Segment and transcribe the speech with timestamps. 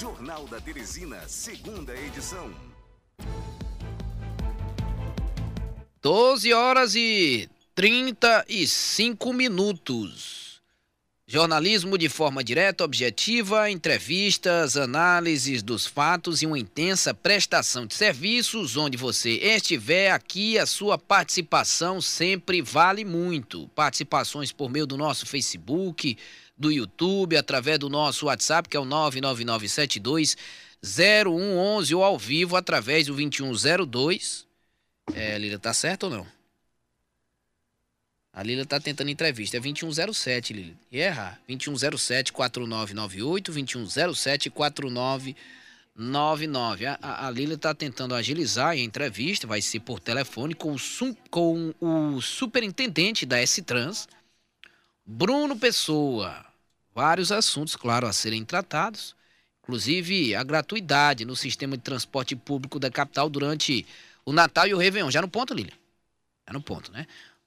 [0.00, 2.54] Jornal da Teresina, segunda edição.
[6.00, 10.62] 12 horas e 35 minutos.
[11.26, 18.76] Jornalismo de forma direta, objetiva, entrevistas, análises dos fatos e uma intensa prestação de serviços.
[18.76, 23.66] Onde você estiver aqui, a sua participação sempre vale muito.
[23.74, 26.16] Participações por meio do nosso Facebook,
[26.58, 30.36] do YouTube, através do nosso WhatsApp, que é o 99972
[30.82, 34.46] 0111 ou ao vivo através do 2102.
[35.14, 36.26] É, Lila, tá certo ou não?
[38.32, 39.56] A Lila tá tentando entrevista.
[39.56, 40.74] É 2107, Lila.
[40.92, 41.40] E errar.
[41.48, 46.86] 2107 4998, 2107 4999.
[46.86, 50.78] A, a, a Lila tá tentando agilizar a entrevista, vai ser por telefone com o,
[50.78, 54.06] sum, com o superintendente da S-Trans,
[55.04, 56.47] Bruno Pessoa.
[56.98, 59.14] Vários assuntos, claro, a serem tratados.
[59.62, 63.86] Inclusive a gratuidade no sistema de transporte público da capital durante
[64.26, 65.08] o Natal e o Réveillon.
[65.08, 65.70] Já no ponto, Lila?
[66.44, 67.06] Já no ponto, né?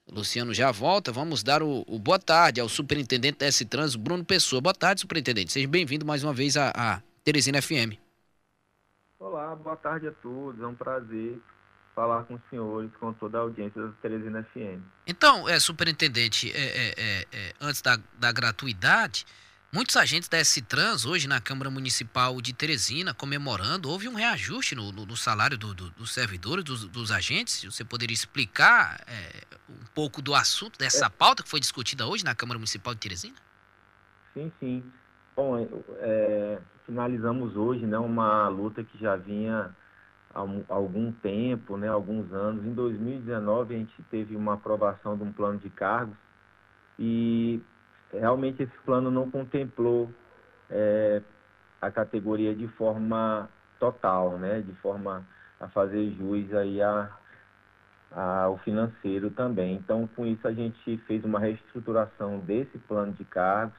[0.10, 1.12] Luciano já volta.
[1.12, 4.62] Vamos dar o, o boa tarde ao superintendente da S-Trans, Bruno Pessoa.
[4.62, 5.52] Boa tarde, superintendente.
[5.52, 8.00] Seja bem-vindo mais uma vez à, à Teresina FM.
[9.20, 10.62] Olá, boa tarde a todos.
[10.62, 11.42] É um prazer
[11.94, 14.82] falar com os senhores, com toda a audiência da Teresina FM.
[15.06, 19.26] Então, é, superintendente, é, é, é, é antes da, da gratuidade,
[19.74, 24.92] Muitos agentes da S-Trans, hoje na Câmara Municipal de Teresina, comemorando, houve um reajuste no,
[24.92, 27.64] no, no salário do, do, dos servidores, dos, dos, agentes.
[27.64, 31.10] Você poderia explicar é, um pouco do assunto, dessa é.
[31.10, 33.38] pauta que foi discutida hoje na Câmara Municipal de Teresina?
[34.34, 34.84] Sim, sim.
[35.38, 35.66] Bom,
[36.00, 39.74] é, finalizamos hoje né, uma luta que já vinha
[40.36, 42.66] há algum tempo, né, alguns anos.
[42.66, 46.18] Em 2019, a gente teve uma aprovação de um plano de cargos
[47.00, 47.62] e
[48.20, 50.10] realmente esse plano não contemplou
[50.70, 51.22] é,
[51.82, 54.62] a categoria de forma total, né?
[54.62, 55.26] De forma
[55.60, 57.10] a fazer jus aí a,
[58.12, 59.76] a, ao financeiro também.
[59.76, 63.78] Então, com isso a gente fez uma reestruturação desse plano de cargos,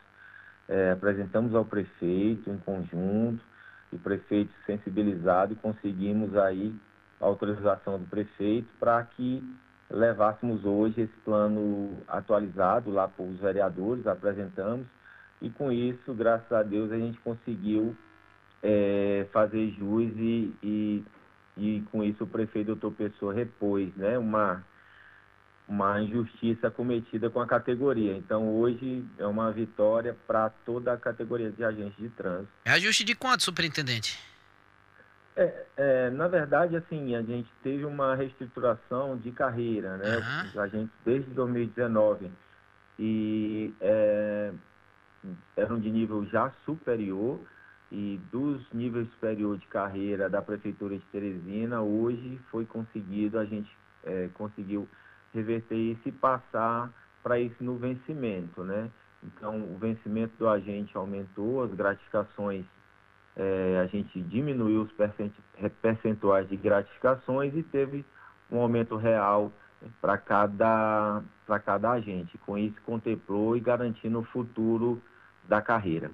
[0.68, 3.42] é, apresentamos ao prefeito em conjunto,
[3.92, 6.74] e o prefeito sensibilizado conseguimos aí
[7.20, 9.42] a autorização do prefeito para que
[9.92, 14.86] levássemos hoje esse plano atualizado lá para os vereadores, apresentamos,
[15.40, 17.96] e com isso, graças a Deus, a gente conseguiu
[18.62, 21.04] é, fazer jus e, e,
[21.56, 24.64] e, com isso o prefeito doutor Pessoa repôs né, uma,
[25.68, 28.16] uma injustiça cometida com a categoria.
[28.16, 32.52] Então hoje é uma vitória para toda a categoria de agentes de trânsito.
[32.64, 34.31] É ajuste de quanto, superintendente?
[35.34, 40.16] É, é, na verdade, assim, a gente teve uma reestruturação de carreira, né?
[40.16, 40.60] Uhum.
[40.60, 42.30] A gente, desde 2019,
[42.98, 44.52] e é,
[45.56, 47.40] eram de nível já superior,
[47.90, 53.70] e dos níveis superior de carreira da Prefeitura de Teresina, hoje foi conseguido, a gente
[54.04, 54.88] é, conseguiu
[55.32, 56.90] reverter isso e passar
[57.22, 58.90] para isso no vencimento, né?
[59.22, 62.64] Então, o vencimento do agente aumentou, as gratificações
[63.36, 64.92] é, a gente diminuiu os
[65.80, 68.04] percentuais de gratificações e teve
[68.50, 69.52] um aumento real
[70.00, 71.22] para cada,
[71.64, 72.36] cada agente.
[72.38, 75.02] Com isso, contemplou e garantindo o futuro
[75.48, 76.10] da carreira.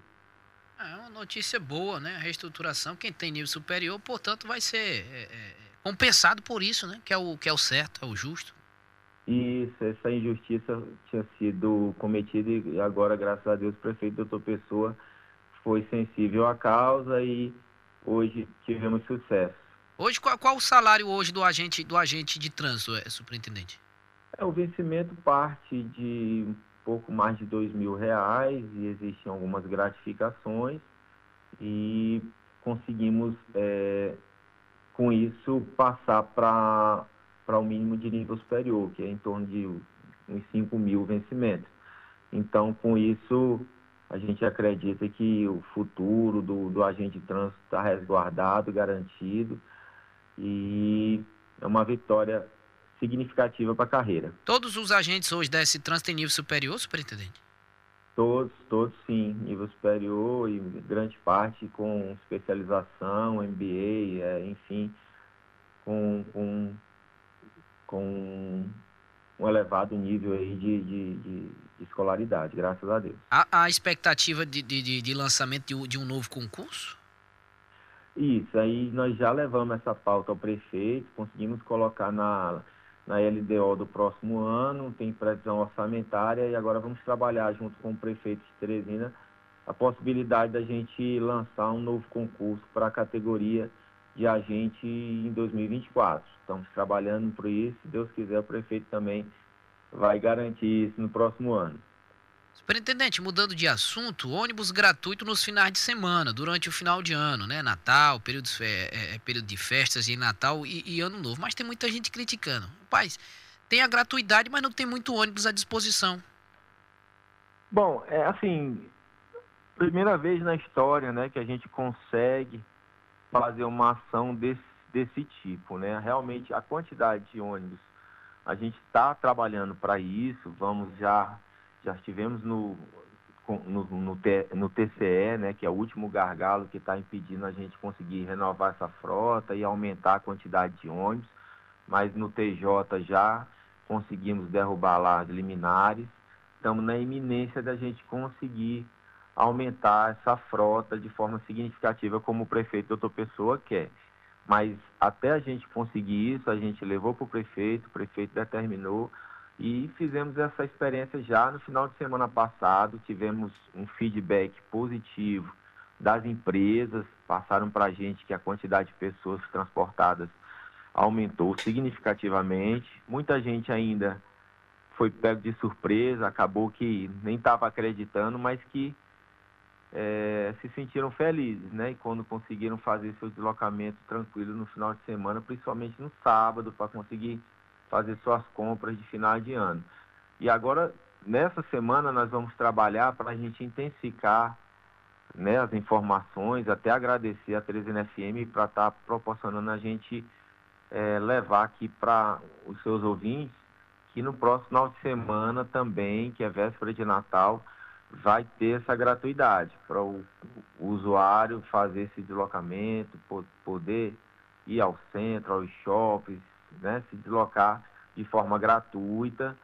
[0.79, 2.15] É uma notícia boa, né?
[2.15, 7.01] A reestruturação, quem tem nível superior, portanto, vai ser é, é, compensado por isso, né?
[7.05, 8.55] Que é, o, que é o certo, é o justo.
[9.27, 14.97] Isso, essa injustiça tinha sido cometida e agora, graças a Deus, o prefeito doutor Pessoa
[15.69, 17.53] foi sensível à causa e
[18.07, 19.55] hoje tivemos sucesso.
[19.99, 23.79] Hoje, qual, qual o salário hoje do agente, do agente de trânsito, é, superintendente?
[24.39, 26.55] É, o vencimento parte de um
[26.87, 30.81] pouco mais de dois mil reais e existem algumas gratificações
[31.61, 32.23] e
[32.63, 34.15] conseguimos, é,
[34.95, 40.43] com isso, passar para o mínimo de nível superior, que é em torno de uns
[40.51, 41.69] 5 mil vencimentos.
[42.33, 43.61] Então, com isso,
[44.11, 49.61] a gente acredita que o futuro do, do agente de trânsito está resguardado, garantido
[50.39, 51.23] e
[51.61, 52.47] é uma vitória
[52.99, 54.33] significativa para a carreira.
[54.45, 57.41] Todos os agentes hoje da S-Trans têm nível superior, superintendente?
[58.17, 64.93] Todos, todos sim, nível superior e grande parte com especialização, MBA, é, enfim,
[65.85, 66.75] com, com,
[67.87, 68.65] com
[69.39, 73.17] um elevado nível aí de, de, de, escolaridade, graças a Deus.
[73.31, 76.97] Há, a expectativa de, de, de lançamento de, de um novo concurso?
[78.17, 82.63] Isso, aí nós já levamos essa pauta ao prefeito, conseguimos colocar na,
[83.07, 87.97] na LDO do próximo ano, tem previsão orçamentária e agora vamos trabalhar junto com o
[87.97, 89.15] prefeito de Teresina
[89.69, 93.71] a possibilidade da gente lançar um novo concurso para a categoria
[94.17, 96.27] de agente em 2024.
[96.41, 99.27] Estamos trabalhando por isso, se Deus quiser, o prefeito também
[99.93, 101.81] vai garantir isso no próximo ano.
[102.55, 107.47] Superintendente, mudando de assunto, ônibus gratuito nos finais de semana, durante o final de ano,
[107.47, 107.63] né?
[107.63, 111.41] Natal, período, é, é, período de festas e Natal e, e, Ano Novo.
[111.41, 112.67] Mas tem muita gente criticando.
[112.91, 113.19] Paz,
[113.69, 116.23] tem a gratuidade, mas não tem muito ônibus à disposição.
[117.71, 118.87] Bom, é assim,
[119.77, 122.61] primeira vez na história, né, que a gente consegue
[123.31, 124.61] fazer uma ação desse,
[124.93, 125.99] desse tipo, né?
[126.01, 127.79] Realmente a quantidade de ônibus,
[128.49, 131.39] a gente está trabalhando para isso, vamos já
[131.85, 132.77] já estivemos no,
[133.47, 134.19] no, no,
[134.55, 138.71] no, TCE, né, que é o último gargalo que está impedindo a gente conseguir renovar
[138.71, 141.29] essa frota e aumentar a quantidade de ônibus,
[141.87, 143.47] mas no TJ já
[143.87, 146.09] conseguimos derrubar lá as liminares,
[146.57, 148.87] estamos na iminência da gente conseguir
[149.37, 153.91] aumentar essa frota de forma significativa, como o prefeito doutor Pessoa quer.
[154.49, 159.13] Mas até a gente conseguir isso, a gente levou para o prefeito, o prefeito determinou,
[159.61, 162.99] e fizemos essa experiência já no final de semana passado.
[163.05, 165.53] Tivemos um feedback positivo
[166.01, 170.31] das empresas, passaram para a gente que a quantidade de pessoas transportadas
[170.95, 172.89] aumentou significativamente.
[173.07, 174.23] Muita gente ainda
[174.97, 178.95] foi pego de surpresa, acabou que nem estava acreditando, mas que
[179.93, 181.93] é, se sentiram felizes, né?
[181.93, 186.89] E quando conseguiram fazer seu deslocamento tranquilo no final de semana, principalmente no sábado, para
[186.89, 187.41] conseguir
[187.89, 189.83] fazer suas compras de final de ano.
[190.39, 190.93] E agora,
[191.27, 194.57] nessa semana, nós vamos trabalhar para a gente intensificar
[195.35, 200.25] né, as informações, até agradecer a 13 FM para estar tá proporcionando a gente
[200.91, 203.57] é, levar aqui para os seus ouvintes
[204.13, 207.63] que no próximo final de semana também, que é véspera de Natal,
[208.11, 210.25] vai ter essa gratuidade para o,
[210.81, 213.19] usuário fazer esse deslocamento,
[213.65, 214.15] poder
[214.67, 216.41] ir ao centro, aos shoppings,
[216.81, 217.83] né, se deslocar
[218.17, 219.57] de forma gratuita.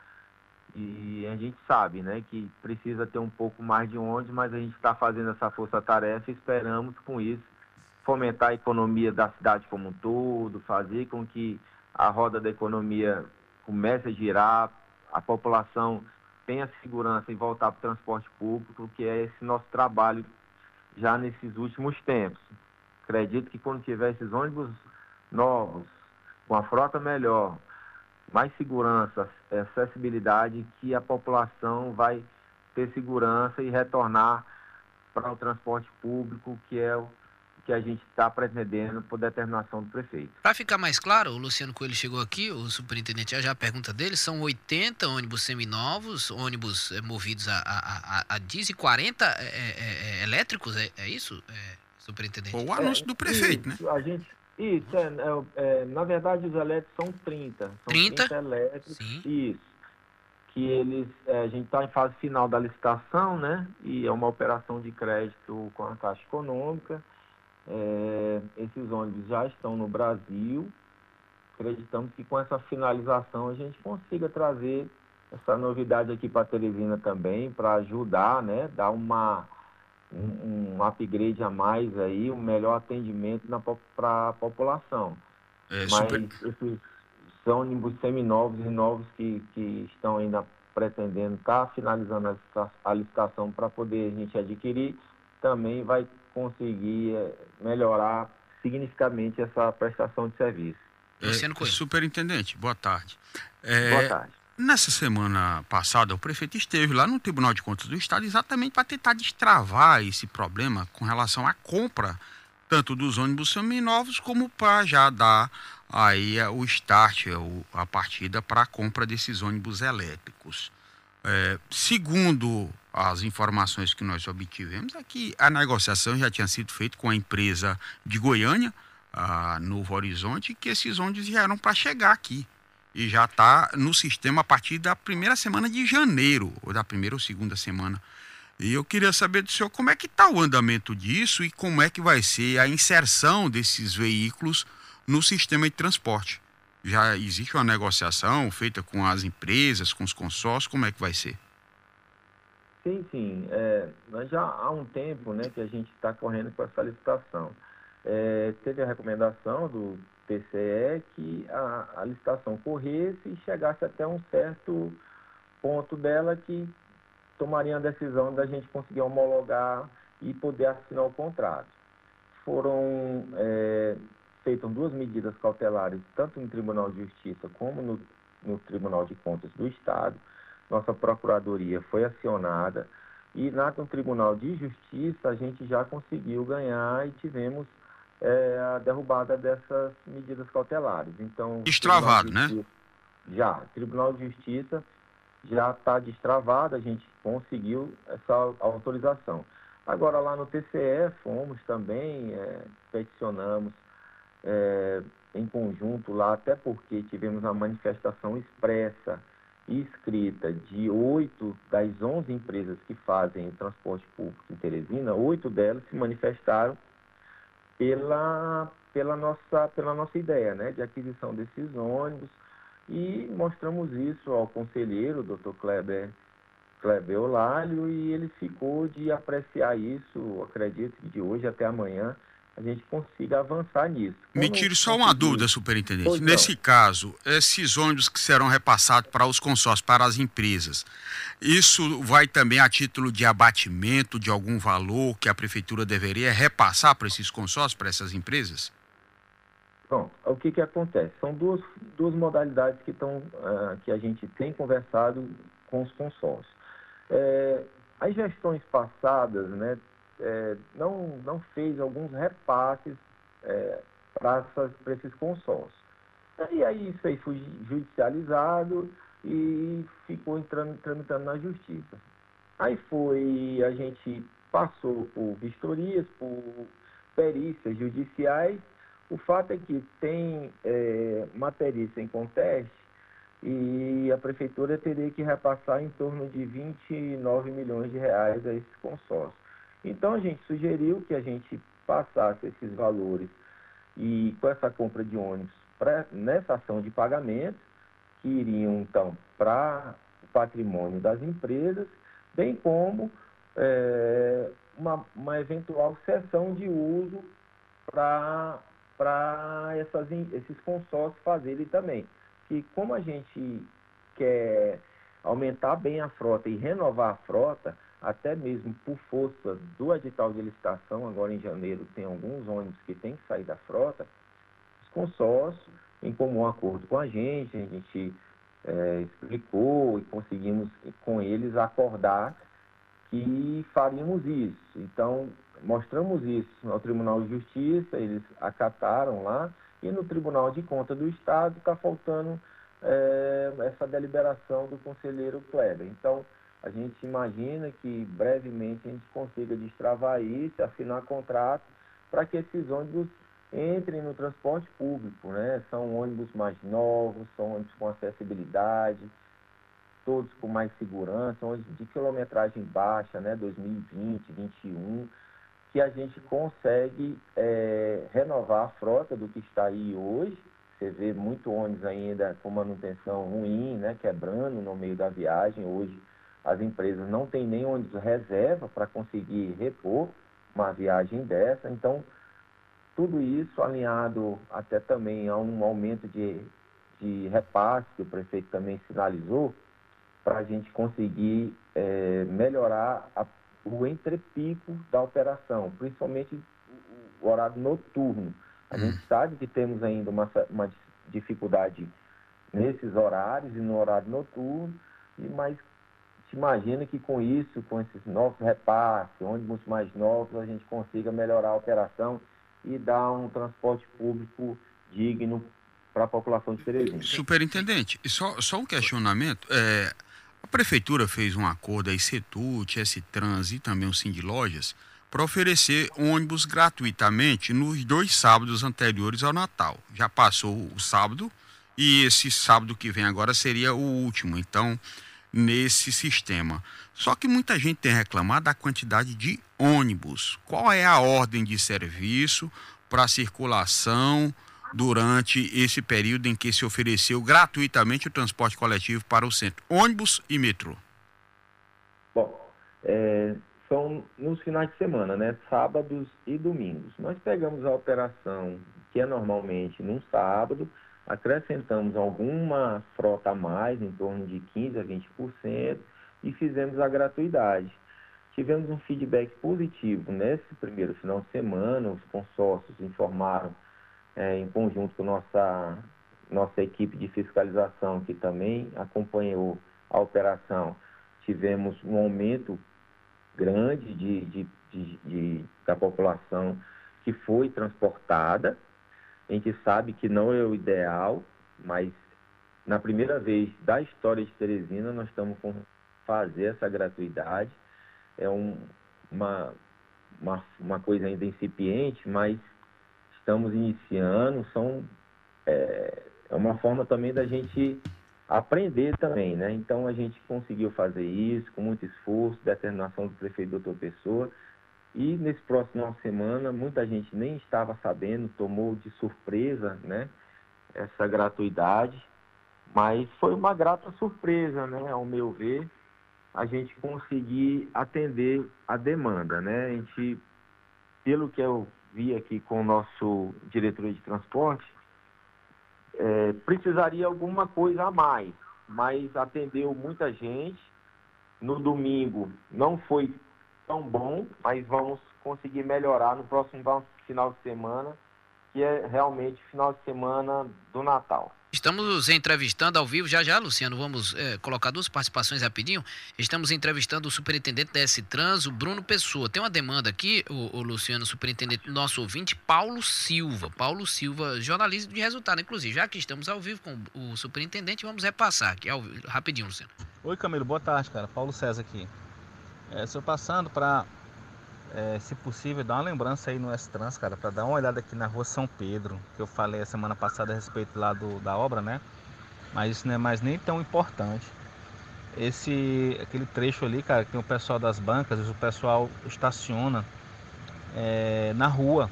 [0.74, 4.58] E a gente sabe né, que precisa ter um pouco mais de ônibus, mas a
[4.58, 7.54] gente está fazendo essa força-tarefa e esperamos com isso
[8.04, 11.60] fomentar a economia da cidade como um todo, fazer com que
[11.94, 13.24] a roda da economia
[13.64, 14.70] comece a girar,
[15.12, 16.04] a população
[16.46, 20.24] tenha segurança em voltar para o transporte público, que é esse nosso trabalho
[20.96, 22.40] já nesses últimos tempos.
[23.04, 24.70] Acredito que quando tiver esses ônibus
[25.30, 25.86] novos,
[26.46, 27.58] com a frota melhor,
[28.32, 32.22] mais segurança, acessibilidade, que a população vai
[32.74, 34.44] ter segurança e retornar
[35.12, 37.08] para o transporte público, que é o
[37.64, 40.30] que a gente está pretendendo por determinação do prefeito.
[40.42, 44.16] Para ficar mais claro, o Luciano Coelho chegou aqui, o superintendente já a pergunta dele,
[44.16, 50.20] são 80 ônibus seminovos, ônibus é, movidos a, a, a, a diesel e 40 é,
[50.20, 51.42] é, elétricos, é, é isso,
[51.98, 52.56] superintendente?
[52.56, 53.90] O anúncio do prefeito, isso, né?
[53.90, 54.26] A gente,
[54.58, 55.02] isso, é,
[55.56, 57.66] é, é, na verdade os elétricos são 30.
[57.66, 58.28] São 30?
[58.28, 58.96] 30 elétricos.
[58.96, 59.22] Sim.
[59.24, 59.74] Isso.
[60.52, 63.66] Que eles, é, a gente está em fase final da licitação, né?
[63.82, 67.02] E é uma operação de crédito com a Caixa Econômica.
[67.66, 70.68] É, esses ônibus já estão no Brasil.
[71.54, 74.86] Acreditamos que com essa finalização a gente consiga trazer
[75.32, 78.68] essa novidade aqui para Teresina também, para ajudar, né?
[78.74, 79.46] Dar uma
[80.12, 83.46] um, um upgrade a mais aí, um melhor atendimento
[83.96, 85.16] para a população.
[85.70, 86.22] É, Mas super...
[86.22, 86.78] esses
[87.44, 92.94] são ônibus seminovos e novos que, que estão ainda pretendendo estar tá finalizando a, a
[92.94, 94.96] licitação para poder a gente adquirir,
[95.40, 98.28] também vai conseguir é, melhorar
[98.62, 100.78] significativamente essa prestação de serviço.
[101.22, 101.32] É,
[101.66, 103.18] superintendente, boa tarde.
[103.62, 104.32] É, boa tarde.
[104.56, 108.84] Nessa semana passada, o prefeito esteve lá no Tribunal de Contas do Estado exatamente para
[108.84, 112.18] tentar destravar esse problema com relação à compra
[112.68, 115.50] tanto dos ônibus seminovos como para já dar
[115.88, 117.26] aí o start,
[117.72, 120.72] a partida para a compra desses ônibus elétricos.
[121.24, 126.98] É, segundo as informações que nós obtivemos, é que a negociação já tinha sido feita
[126.98, 128.72] com a empresa de Goiânia,
[129.12, 132.46] a Novo Horizonte, que esses ônibus já eram para chegar aqui
[132.94, 137.16] e já está no sistema a partir da primeira semana de janeiro, ou da primeira
[137.16, 138.00] ou segunda semana.
[138.58, 141.82] E eu queria saber do senhor como é que está o andamento disso e como
[141.82, 144.64] é que vai ser a inserção desses veículos
[145.06, 146.40] no sistema de transporte.
[146.84, 151.14] Já existe uma negociação feita com as empresas, com os consórcios, como é que vai
[151.14, 151.34] ser?
[152.82, 153.48] Sim, sim.
[153.50, 153.88] É,
[154.30, 157.52] já há um tempo né, que a gente está correndo com essa licitação.
[158.04, 164.20] É, teve a recomendação do TCE que a, a licitação corresse e chegasse até um
[164.30, 164.92] certo
[165.62, 166.68] ponto dela que
[167.38, 169.88] tomariam a decisão da gente conseguir homologar
[170.20, 171.66] e poder assinar o contrato.
[172.44, 173.96] Foram é,
[174.44, 178.00] feitas duas medidas cautelares, tanto no Tribunal de Justiça como no,
[178.42, 180.14] no Tribunal de Contas do Estado.
[180.70, 182.86] Nossa Procuradoria foi acionada
[183.34, 187.66] e na, no Tribunal de Justiça a gente já conseguiu ganhar e tivemos
[188.20, 191.12] é, a derrubada dessas medidas cautelares.
[191.18, 192.64] Então, Destravado, de né?
[193.32, 193.62] Já.
[193.74, 194.84] Tribunal de Justiça
[195.50, 199.44] já está destravado, a gente conseguiu essa autorização.
[199.86, 203.72] Agora, lá no TCE, fomos também, é, peticionamos
[204.44, 205.02] é,
[205.34, 209.20] em conjunto lá, até porque tivemos a manifestação expressa
[209.66, 215.82] e escrita de oito das onze empresas que fazem transporte público em Teresina, oito delas
[215.88, 216.76] se manifestaram
[217.78, 222.28] pela, pela, nossa, pela nossa ideia né, de aquisição desses ônibus
[222.88, 225.52] e mostramos isso ao conselheiro, Dr.
[225.58, 226.10] Kleber,
[226.80, 232.14] Kleber Olálio, e ele ficou de apreciar isso, acredito que de hoje até amanhã
[232.56, 234.16] a gente consiga avançar nisso.
[234.32, 236.08] Me tire só uma dúvida, superintendente.
[236.08, 236.58] Pois Nesse não.
[236.62, 240.86] caso, esses ônibus que serão repassados para os consórcios, para as empresas,
[241.40, 246.94] isso vai também a título de abatimento de algum valor que a prefeitura deveria repassar
[246.94, 248.72] para esses consórcios, para essas empresas?
[249.90, 251.12] Bom, o que, que acontece?
[251.20, 251.60] São duas,
[251.96, 255.28] duas modalidades que, tão, uh, que a gente tem conversado
[255.66, 256.54] com os consórcios.
[257.10, 257.62] É,
[258.00, 259.76] as gestões passadas, né,
[260.20, 262.96] é, não, não fez alguns repasses
[263.42, 263.80] é,
[264.14, 264.44] para
[264.88, 265.84] esses consórcios.
[266.50, 268.90] E aí isso aí foi judicializado
[269.24, 271.96] e ficou entrando, tramitando na justiça.
[272.58, 276.42] Aí foi, a gente passou por vistorias, por
[277.16, 278.60] perícias judiciais.
[279.10, 282.84] O fato é que tem é, materícia em conteste
[283.42, 288.76] e a prefeitura teria que repassar em torno de 29 milhões de reais a esse
[288.80, 289.43] consórcio.
[289.84, 293.28] Então a gente sugeriu que a gente passasse esses valores
[293.96, 297.58] e com essa compra de ônibus pra, nessa ação de pagamento,
[298.22, 301.86] que iriam então para o patrimônio das empresas,
[302.34, 303.10] bem como
[303.56, 307.22] é, uma, uma eventual cessão de uso
[307.90, 308.60] para
[310.32, 312.06] esses consórcios fazerem também.
[312.48, 313.62] Que como a gente
[314.16, 314.80] quer
[315.22, 320.42] aumentar bem a frota e renovar a frota, até mesmo por força do edital de
[320.42, 324.06] licitação, agora em janeiro tem alguns ônibus que têm que sair da frota,
[324.82, 328.14] os consórcios, em comum acordo com a gente, a gente
[328.66, 330.68] é, explicou e conseguimos
[331.02, 332.36] com eles acordar
[333.10, 334.58] que faríamos isso.
[334.76, 335.30] Então,
[335.62, 339.50] mostramos isso ao Tribunal de Justiça, eles acataram lá,
[339.82, 342.38] e no Tribunal de Conta do Estado está faltando
[342.82, 345.86] é, essa deliberação do conselheiro Kleber.
[345.86, 346.24] Então,
[346.64, 351.62] a gente imagina que brevemente a gente consiga destravar isso, assinar contrato
[352.10, 353.06] para que esses ônibus
[353.52, 355.62] entrem no transporte público, né?
[355.68, 358.98] São ônibus mais novos, são ônibus com acessibilidade,
[360.06, 363.36] todos com mais segurança, ônibus de quilometragem baixa, né?
[363.36, 365.06] 2020, 2021,
[365.70, 370.38] que a gente consegue é, renovar a frota do que está aí hoje.
[370.78, 373.98] Você vê muito ônibus ainda com manutenção ruim, né?
[374.00, 375.94] Quebrando no meio da viagem hoje
[376.44, 380.08] as empresas não têm nem ônibus reserva para conseguir repor
[380.54, 381.70] uma viagem dessa.
[381.70, 382.04] Então,
[382.94, 386.40] tudo isso alinhado até também a um aumento de,
[387.00, 389.54] de repasse que o prefeito também sinalizou,
[390.22, 393.26] para a gente conseguir é, melhorar a,
[393.64, 396.40] o entrepico da operação, principalmente
[397.20, 398.34] o horário noturno.
[398.70, 399.06] A gente hum.
[399.08, 400.70] sabe que temos ainda uma, uma
[401.08, 401.86] dificuldade
[402.52, 404.72] nesses horários e no horário noturno,
[405.18, 405.58] mas
[406.34, 411.50] imagina que com isso, com esses novos repasses, ônibus mais novos, a gente consiga melhorar
[411.50, 412.20] a operação
[412.64, 414.58] e dar um transporte público
[414.92, 415.44] digno
[415.92, 417.02] para a população de Teresina.
[417.02, 419.46] Superintendente, só, só um questionamento.
[419.50, 419.94] É,
[420.42, 424.74] a prefeitura fez um acordo aí, Setut, S-Trans e também o de Lojas,
[425.10, 429.78] para oferecer ônibus gratuitamente nos dois sábados anteriores ao Natal.
[429.94, 431.30] Já passou o sábado
[431.78, 434.36] e esse sábado que vem agora seria o último.
[434.36, 434.78] Então,
[435.34, 436.62] nesse sistema.
[436.92, 440.38] Só que muita gente tem reclamado da quantidade de ônibus.
[440.44, 442.50] Qual é a ordem de serviço
[442.88, 444.32] para circulação
[444.72, 449.64] durante esse período em que se ofereceu gratuitamente o transporte coletivo para o centro?
[449.68, 450.76] Ônibus e metrô.
[452.14, 452.48] Bom,
[452.84, 453.34] é,
[453.68, 455.36] são nos finais de semana, né?
[455.50, 456.92] Sábados e domingos.
[456.96, 458.60] Nós pegamos a operação
[458.92, 460.70] que é normalmente num sábado
[461.06, 465.78] acrescentamos alguma frota a mais, em torno de 15% a 20%,
[466.22, 467.70] e fizemos a gratuidade.
[468.34, 473.54] Tivemos um feedback positivo nesse primeiro final de semana, os consórcios informaram
[474.16, 475.78] é, em conjunto com nossa,
[476.30, 479.58] nossa equipe de fiscalização, que também acompanhou
[479.90, 480.74] a operação,
[481.24, 482.58] tivemos um aumento
[483.36, 486.58] grande de, de, de, de da população
[487.04, 488.56] que foi transportada.
[489.28, 491.22] A gente sabe que não é o ideal,
[491.64, 491.92] mas
[492.66, 495.54] na primeira vez da história de Teresina nós estamos com
[496.06, 497.50] fazer essa gratuidade.
[498.18, 498.56] É um,
[499.10, 499.54] uma,
[500.20, 502.38] uma, uma coisa ainda incipiente, mas
[503.18, 504.46] estamos iniciando.
[504.52, 504.84] São,
[505.46, 507.80] é, é uma forma também da gente
[508.28, 509.52] aprender também, né?
[509.52, 514.30] Então a gente conseguiu fazer isso com muito esforço, determinação do prefeito doutor Pessoa.
[514.94, 520.08] E nesse próximo semana, muita gente nem estava sabendo, tomou de surpresa, né?
[520.72, 522.00] Essa gratuidade.
[522.72, 524.90] Mas foi uma grata surpresa, né?
[524.90, 525.68] Ao meu ver,
[526.32, 529.66] a gente conseguir atender a demanda, né?
[529.66, 530.18] A gente,
[531.02, 534.66] pelo que eu vi aqui com o nosso diretor de transporte,
[535.94, 538.32] é, precisaria alguma coisa a mais,
[538.68, 540.60] mas atendeu muita gente.
[541.40, 543.12] No domingo não foi
[543.66, 547.96] tão bom, mas vamos conseguir melhorar no próximo final de semana,
[548.52, 551.32] que é realmente final de semana do Natal.
[551.54, 555.84] Estamos entrevistando ao vivo, já já, Luciano, vamos é, colocar duas participações rapidinho.
[556.18, 559.28] Estamos entrevistando o superintendente da S-Trans, o Bruno Pessoa.
[559.28, 563.50] Tem uma demanda aqui, o, o, Luciano, superintendente, nosso ouvinte, Paulo Silva.
[563.50, 565.72] Paulo Silva, jornalista de resultado, inclusive.
[565.72, 566.76] Já que estamos ao vivo com
[567.12, 569.70] o superintendente, vamos repassar aqui, ao, rapidinho, Luciano.
[570.02, 571.06] Oi, Camilo, boa tarde, cara.
[571.06, 571.86] Paulo César aqui.
[572.72, 573.84] É, estou passando para
[574.74, 577.94] é, se possível, dar uma lembrança aí no S-Trans, cara, para dar uma olhada aqui
[577.94, 581.36] na rua São Pedro, que eu falei a semana passada a respeito lá do, da
[581.36, 581.80] obra, né?
[582.52, 584.26] Mas isso não é mais nem tão importante.
[585.16, 589.84] Esse, aquele trecho ali, cara, que tem o pessoal das bancas, o pessoal estaciona
[590.74, 591.88] é, na rua.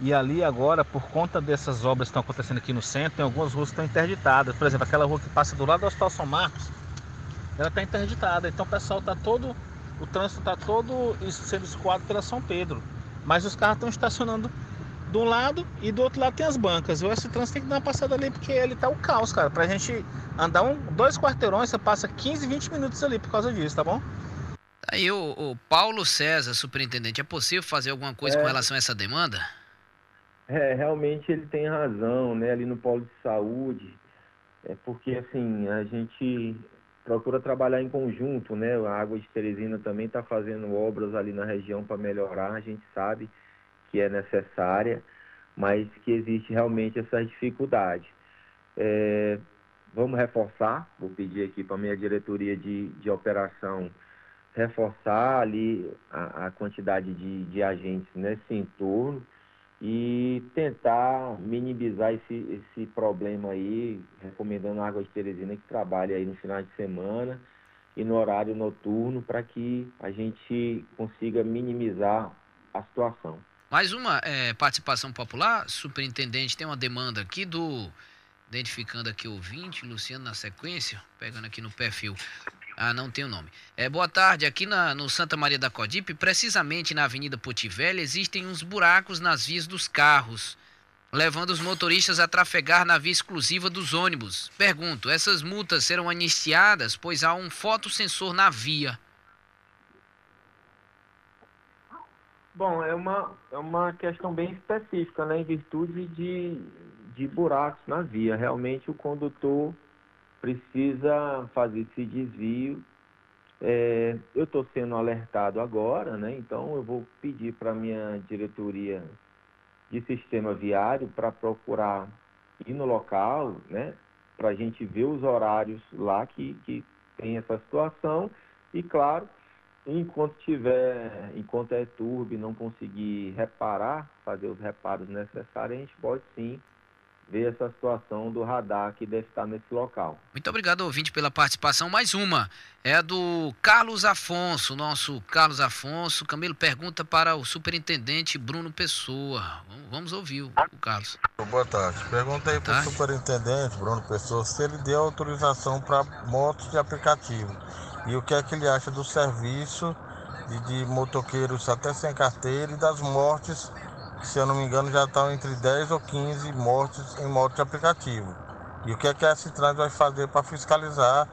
[0.00, 3.52] E ali agora, por conta dessas obras que estão acontecendo aqui no centro, tem algumas
[3.52, 4.56] ruas que estão interditadas.
[4.56, 6.68] Por exemplo, aquela rua que passa do lado do Hospital São Marcos,
[7.56, 8.48] ela está interditada.
[8.48, 9.54] Então o pessoal está todo
[10.02, 12.82] o trânsito está todo sendo escoado pela São Pedro.
[13.24, 14.50] Mas os carros estão estacionando
[15.12, 17.02] de um lado e do outro lado tem as bancas.
[17.02, 19.48] O esse trânsito tem que dar uma passada ali porque ele tá o caos, cara.
[19.48, 20.04] Pra gente
[20.36, 24.00] andar um, dois quarteirões, você passa 15, 20 minutos ali por causa disso, tá bom?
[24.80, 28.74] Tá aí o, o Paulo César, superintendente, é possível fazer alguma coisa é, com relação
[28.74, 29.38] a essa demanda?
[30.48, 32.50] É, realmente ele tem razão, né?
[32.50, 33.96] Ali no polo de saúde,
[34.64, 36.56] é porque assim, a gente
[37.04, 38.74] procura trabalhar em conjunto, né?
[38.86, 42.82] A Água de Teresina também está fazendo obras ali na região para melhorar, a gente
[42.94, 43.28] sabe
[43.90, 45.02] que é necessária,
[45.56, 48.08] mas que existe realmente essa dificuldade.
[48.76, 49.38] É,
[49.92, 53.90] vamos reforçar, vou pedir aqui para a minha diretoria de, de operação
[54.54, 59.24] reforçar ali a, a quantidade de, de agentes nesse entorno,
[59.84, 66.24] e tentar minimizar esse, esse problema aí, recomendando a Água de Teresina que trabalhe aí
[66.24, 67.40] no final de semana
[67.96, 72.30] e no horário noturno para que a gente consiga minimizar
[72.72, 73.40] a situação.
[73.68, 77.90] Mais uma é, participação popular, superintendente, tem uma demanda aqui do,
[78.48, 82.14] identificando aqui o ouvinte, Luciano na sequência, pegando aqui no perfil.
[82.84, 83.48] Ah, não tem o nome.
[83.76, 84.44] É, boa tarde.
[84.44, 89.46] Aqui na, no Santa Maria da Codipe, precisamente na Avenida Potivelha, existem uns buracos nas
[89.46, 90.58] vias dos carros,
[91.12, 94.50] levando os motoristas a trafegar na via exclusiva dos ônibus.
[94.58, 98.98] Pergunto, essas multas serão iniciadas, pois há um fotossensor na via.
[102.52, 105.38] Bom, é uma, é uma questão bem específica, né?
[105.38, 106.60] Em virtude de,
[107.14, 108.34] de buracos na via.
[108.34, 109.72] Realmente o condutor
[110.42, 112.84] precisa fazer esse desvio.
[113.60, 116.36] É, eu estou sendo alertado agora, né?
[116.36, 119.04] Então eu vou pedir para a minha diretoria
[119.88, 122.08] de sistema viário para procurar
[122.66, 123.94] ir no local, né?
[124.36, 126.84] Para a gente ver os horários lá que, que
[127.16, 128.28] tem essa situação
[128.74, 129.28] e claro,
[129.86, 135.96] enquanto tiver, enquanto é turbo e não conseguir reparar, fazer os reparos necessários, a gente
[136.00, 136.60] pode sim
[137.32, 140.18] ver essa situação do radar que deve estar nesse local.
[140.34, 141.88] Muito obrigado, ouvinte, pela participação.
[141.88, 142.50] Mais uma
[142.84, 146.26] é do Carlos Afonso, nosso Carlos Afonso.
[146.26, 149.62] Camilo pergunta para o superintendente Bruno Pessoa.
[149.90, 151.18] Vamos ouvir o, Carlos.
[151.50, 151.98] Boa tarde.
[152.10, 157.56] Perguntei para o superintendente Bruno Pessoa se ele deu autorização para motos de aplicativo
[158.06, 159.96] e o que é que ele acha do serviço
[160.48, 163.72] de, de motoqueiros até sem carteira e das mortes
[164.22, 167.62] se eu não me engano, já estão entre 10 ou 15 mortes em moto de
[167.62, 168.34] aplicativo.
[168.86, 171.28] E o que, é que a Citrans vai fazer para fiscalizar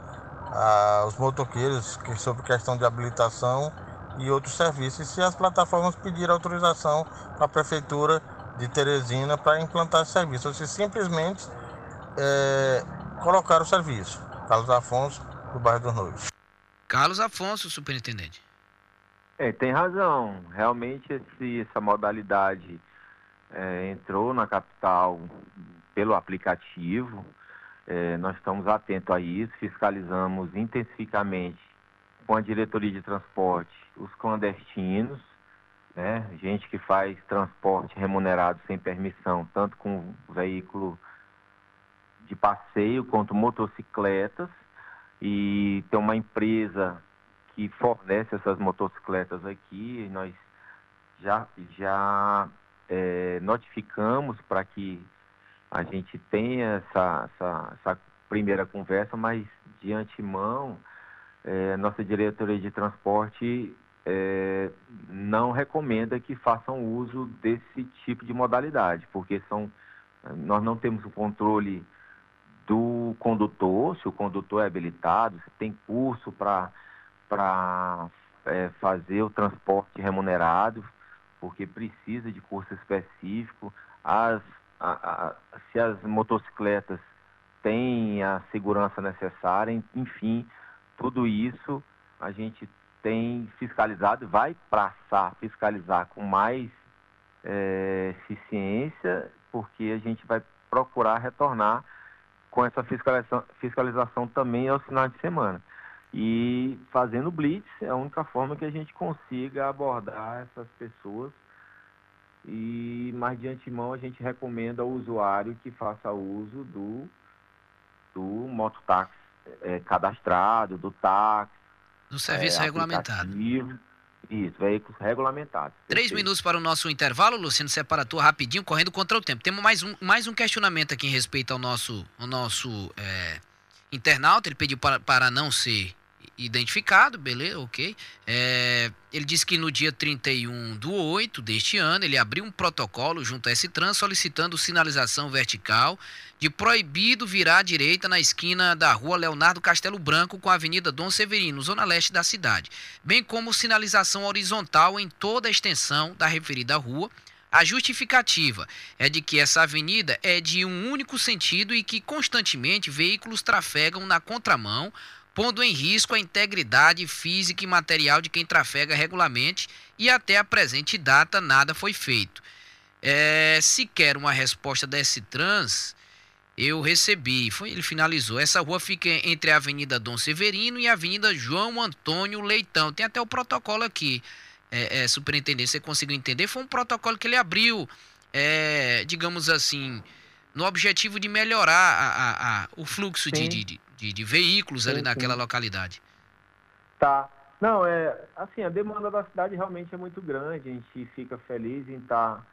[0.51, 3.71] a, os motoqueiros que, sobre questão de habilitação
[4.17, 4.99] e outros serviços.
[4.99, 8.21] E se as plataformas pedirem autorização para a Prefeitura
[8.57, 11.47] de Teresina para implantar esse serviço, ou se simplesmente
[12.17, 12.83] é,
[13.23, 14.19] colocar o serviço.
[14.47, 15.21] Carlos Afonso,
[15.53, 16.27] do bairro dos Noivos.
[16.87, 18.41] Carlos Afonso, superintendente.
[19.39, 20.43] É, tem razão.
[20.51, 22.77] Realmente esse, essa modalidade
[23.51, 25.17] é, entrou na capital
[25.95, 27.25] pelo aplicativo.
[27.87, 31.57] É, nós estamos atentos a isso, fiscalizamos intensificamente
[32.27, 35.19] com a diretoria de transporte os clandestinos,
[35.95, 36.25] né?
[36.41, 40.99] gente que faz transporte remunerado sem permissão, tanto com veículo
[42.27, 44.49] de passeio quanto motocicletas.
[45.21, 47.01] E tem uma empresa
[47.59, 50.33] que fornece essas motocicletas aqui, nós
[51.21, 51.45] já,
[51.77, 52.47] já
[52.87, 55.05] é, notificamos para que
[55.69, 59.45] a gente tenha essa, essa, essa, primeira conversa, mas
[59.81, 60.77] de antemão,
[61.43, 64.69] é, nossa diretoria de transporte é,
[65.09, 69.69] não recomenda que façam uso desse tipo de modalidade, porque são,
[70.37, 71.83] nós não temos o controle
[72.65, 76.71] do condutor, se o condutor é habilitado, se tem curso para
[78.45, 80.83] é, fazer o transporte remunerado,
[81.39, 83.73] porque precisa de curso específico.
[84.03, 84.41] As,
[84.79, 85.35] a, a,
[85.71, 86.99] se as motocicletas
[87.61, 90.47] têm a segurança necessária, enfim,
[90.97, 91.83] tudo isso
[92.19, 92.67] a gente
[93.01, 96.69] tem fiscalizado vai passar a fiscalizar com mais
[97.43, 101.83] é, eficiência, porque a gente vai procurar retornar
[102.51, 105.61] com essa fiscalização, fiscalização também aos finais de semana.
[106.13, 111.31] E fazendo blitz é a única forma que a gente consiga abordar essas pessoas.
[112.45, 117.07] E mais de antemão a gente recomenda ao usuário que faça uso do,
[118.15, 119.13] do mototáxi
[119.61, 121.51] é, cadastrado, do táxi.
[122.09, 123.29] Do serviço é, regulamentado.
[124.29, 125.75] Isso, veículos regulamentados.
[125.87, 129.43] Três minutos para o nosso intervalo, Luciano, separa a tua rapidinho, correndo contra o tempo.
[129.43, 133.39] Temos mais um, mais um questionamento aqui em respeito ao nosso, ao nosso é,
[133.91, 134.47] internauta.
[134.47, 135.95] Ele pediu para, para não ser
[136.45, 137.95] identificado, beleza, ok.
[138.25, 143.23] É, ele disse que no dia 31 do 8 deste ano, ele abriu um protocolo
[143.23, 145.99] junto a S-Trans solicitando sinalização vertical
[146.39, 150.91] de proibido virar à direita na esquina da rua Leonardo Castelo Branco com a Avenida
[150.91, 152.69] Dom Severino, zona leste da cidade,
[153.03, 157.11] bem como sinalização horizontal em toda a extensão da referida rua,
[157.51, 158.67] a justificativa
[158.99, 164.05] é de que essa avenida é de um único sentido e que constantemente veículos trafegam
[164.05, 164.93] na contramão,
[165.33, 170.43] pondo em risco a integridade física e material de quem trafega regularmente e até a
[170.43, 172.41] presente data nada foi feito.
[173.01, 175.95] É, se quer uma resposta da S-Trans,
[176.57, 178.37] eu recebi, foi, ele finalizou.
[178.39, 182.91] Essa rua fica entre a Avenida Dom Severino e a Avenida João Antônio Leitão.
[182.91, 184.21] Tem até o protocolo aqui,
[184.69, 186.47] é, é, superintendente, você conseguiu entender?
[186.47, 187.87] Foi um protocolo que ele abriu,
[188.33, 190.03] é, digamos assim,
[190.59, 194.91] no objetivo de melhorar a, a, a o fluxo de, de, de, de veículos sim,
[194.91, 195.39] ali naquela sim.
[195.39, 196.01] localidade.
[196.99, 197.29] Tá.
[197.61, 201.87] Não, é assim, a demanda da cidade realmente é muito grande, a gente fica feliz
[201.87, 202.43] em estar tá,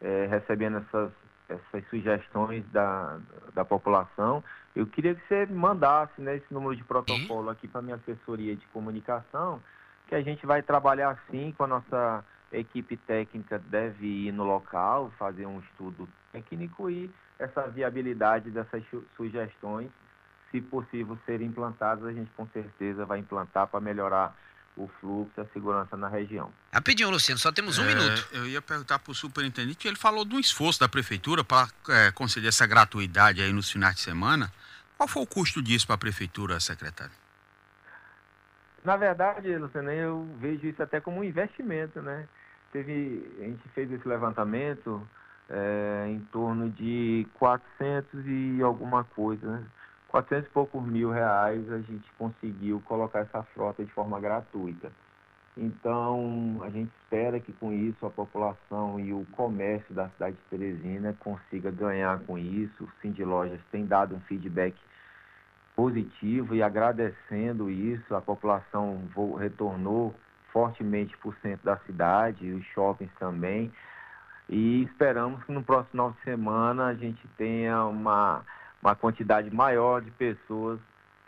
[0.00, 1.10] é, recebendo essas,
[1.48, 3.18] essas sugestões da,
[3.54, 4.42] da população.
[4.74, 8.66] Eu queria que você mandasse né, esse número de protocolo aqui para minha assessoria de
[8.66, 9.60] comunicação,
[10.08, 15.12] que a gente vai trabalhar assim com a nossa equipe técnica deve ir no local,
[15.18, 18.82] fazer um estudo técnico e essa viabilidade dessas
[19.16, 19.90] sugestões
[20.50, 24.34] se possível serem implantadas, a gente com certeza vai implantar para melhorar
[24.76, 26.50] o fluxo e a segurança na região.
[26.72, 28.28] Rapidinho, Luciano, só temos um é, minuto.
[28.32, 32.10] Eu ia perguntar para o superintendente, ele falou de um esforço da prefeitura para é,
[32.12, 34.52] conceder essa gratuidade aí nos finais de semana.
[34.96, 37.12] Qual foi o custo disso para a prefeitura, secretário?
[38.88, 42.26] Na verdade, Luciano, eu vejo isso até como um investimento, né?
[42.72, 45.06] Teve, a gente fez esse levantamento
[45.46, 49.66] é, em torno de 400 e alguma coisa, né?
[50.08, 54.90] 400 e poucos mil reais a gente conseguiu colocar essa frota de forma gratuita.
[55.54, 60.42] Então, a gente espera que com isso a população e o comércio da cidade de
[60.48, 62.84] Teresina consiga ganhar com isso.
[62.84, 64.74] O Cindy Lojas tem dado um feedback
[65.78, 69.00] positivo e agradecendo isso, a população
[69.38, 70.12] retornou
[70.52, 73.72] fortemente para o centro da cidade, os shoppings também.
[74.48, 78.42] E esperamos que no próximo final de semana a gente tenha uma
[78.82, 80.80] uma quantidade maior de pessoas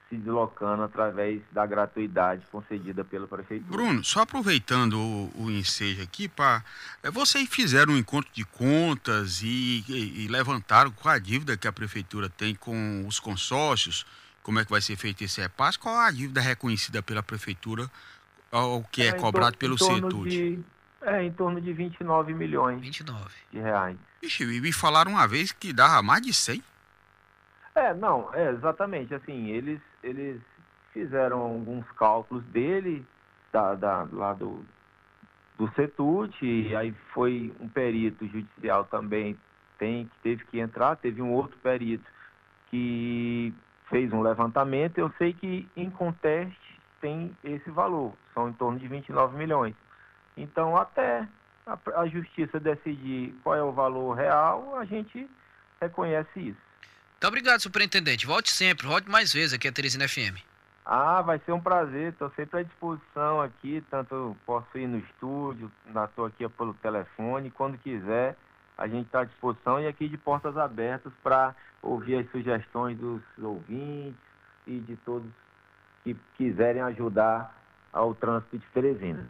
[0.08, 3.70] se deslocando através da gratuidade concedida pela prefeitura.
[3.70, 6.64] Bruno, só aproveitando o, o ensejo aqui, para
[7.04, 11.68] é, vocês fizeram um encontro de contas e, e, e levantaram com a dívida que
[11.68, 14.04] a prefeitura tem com os consórcios,
[14.50, 17.88] como é que vai ser feito esse repasse, qual a dívida reconhecida pela prefeitura,
[18.50, 20.26] o que é, é cobrado pelo setor?
[21.02, 23.30] É, em torno de 29 milhões 29.
[23.52, 23.96] de reais.
[24.20, 26.64] Ixi, me falaram uma vez que dava mais de 100.
[27.76, 29.14] É, não, é, exatamente.
[29.14, 30.40] Assim, eles, eles
[30.92, 33.06] fizeram alguns cálculos dele,
[33.52, 34.64] da, da, lá do,
[35.56, 39.38] do CETUT, e aí foi um perito judicial também
[39.78, 42.04] tem, que teve que entrar, teve um outro perito
[42.68, 43.54] que
[43.90, 48.86] fez um levantamento, eu sei que em conteste tem esse valor, são em torno de
[48.86, 49.74] 29 milhões.
[50.36, 51.26] Então, até
[51.66, 55.28] a, a justiça decidir qual é o valor real, a gente
[55.80, 56.70] reconhece isso.
[57.12, 58.26] Muito obrigado, superintendente.
[58.26, 60.40] Volte sempre, volte mais vezes aqui a Teresina FM.
[60.84, 65.70] Ah, vai ser um prazer, estou sempre à disposição aqui, tanto posso ir no estúdio,
[66.08, 68.36] estou aqui pelo telefone, quando quiser,
[68.80, 73.20] a gente está à disposição e aqui de portas abertas para ouvir as sugestões dos
[73.38, 74.18] ouvintes
[74.66, 75.30] e de todos
[76.02, 77.54] que quiserem ajudar
[77.92, 79.28] ao trânsito de Teresina.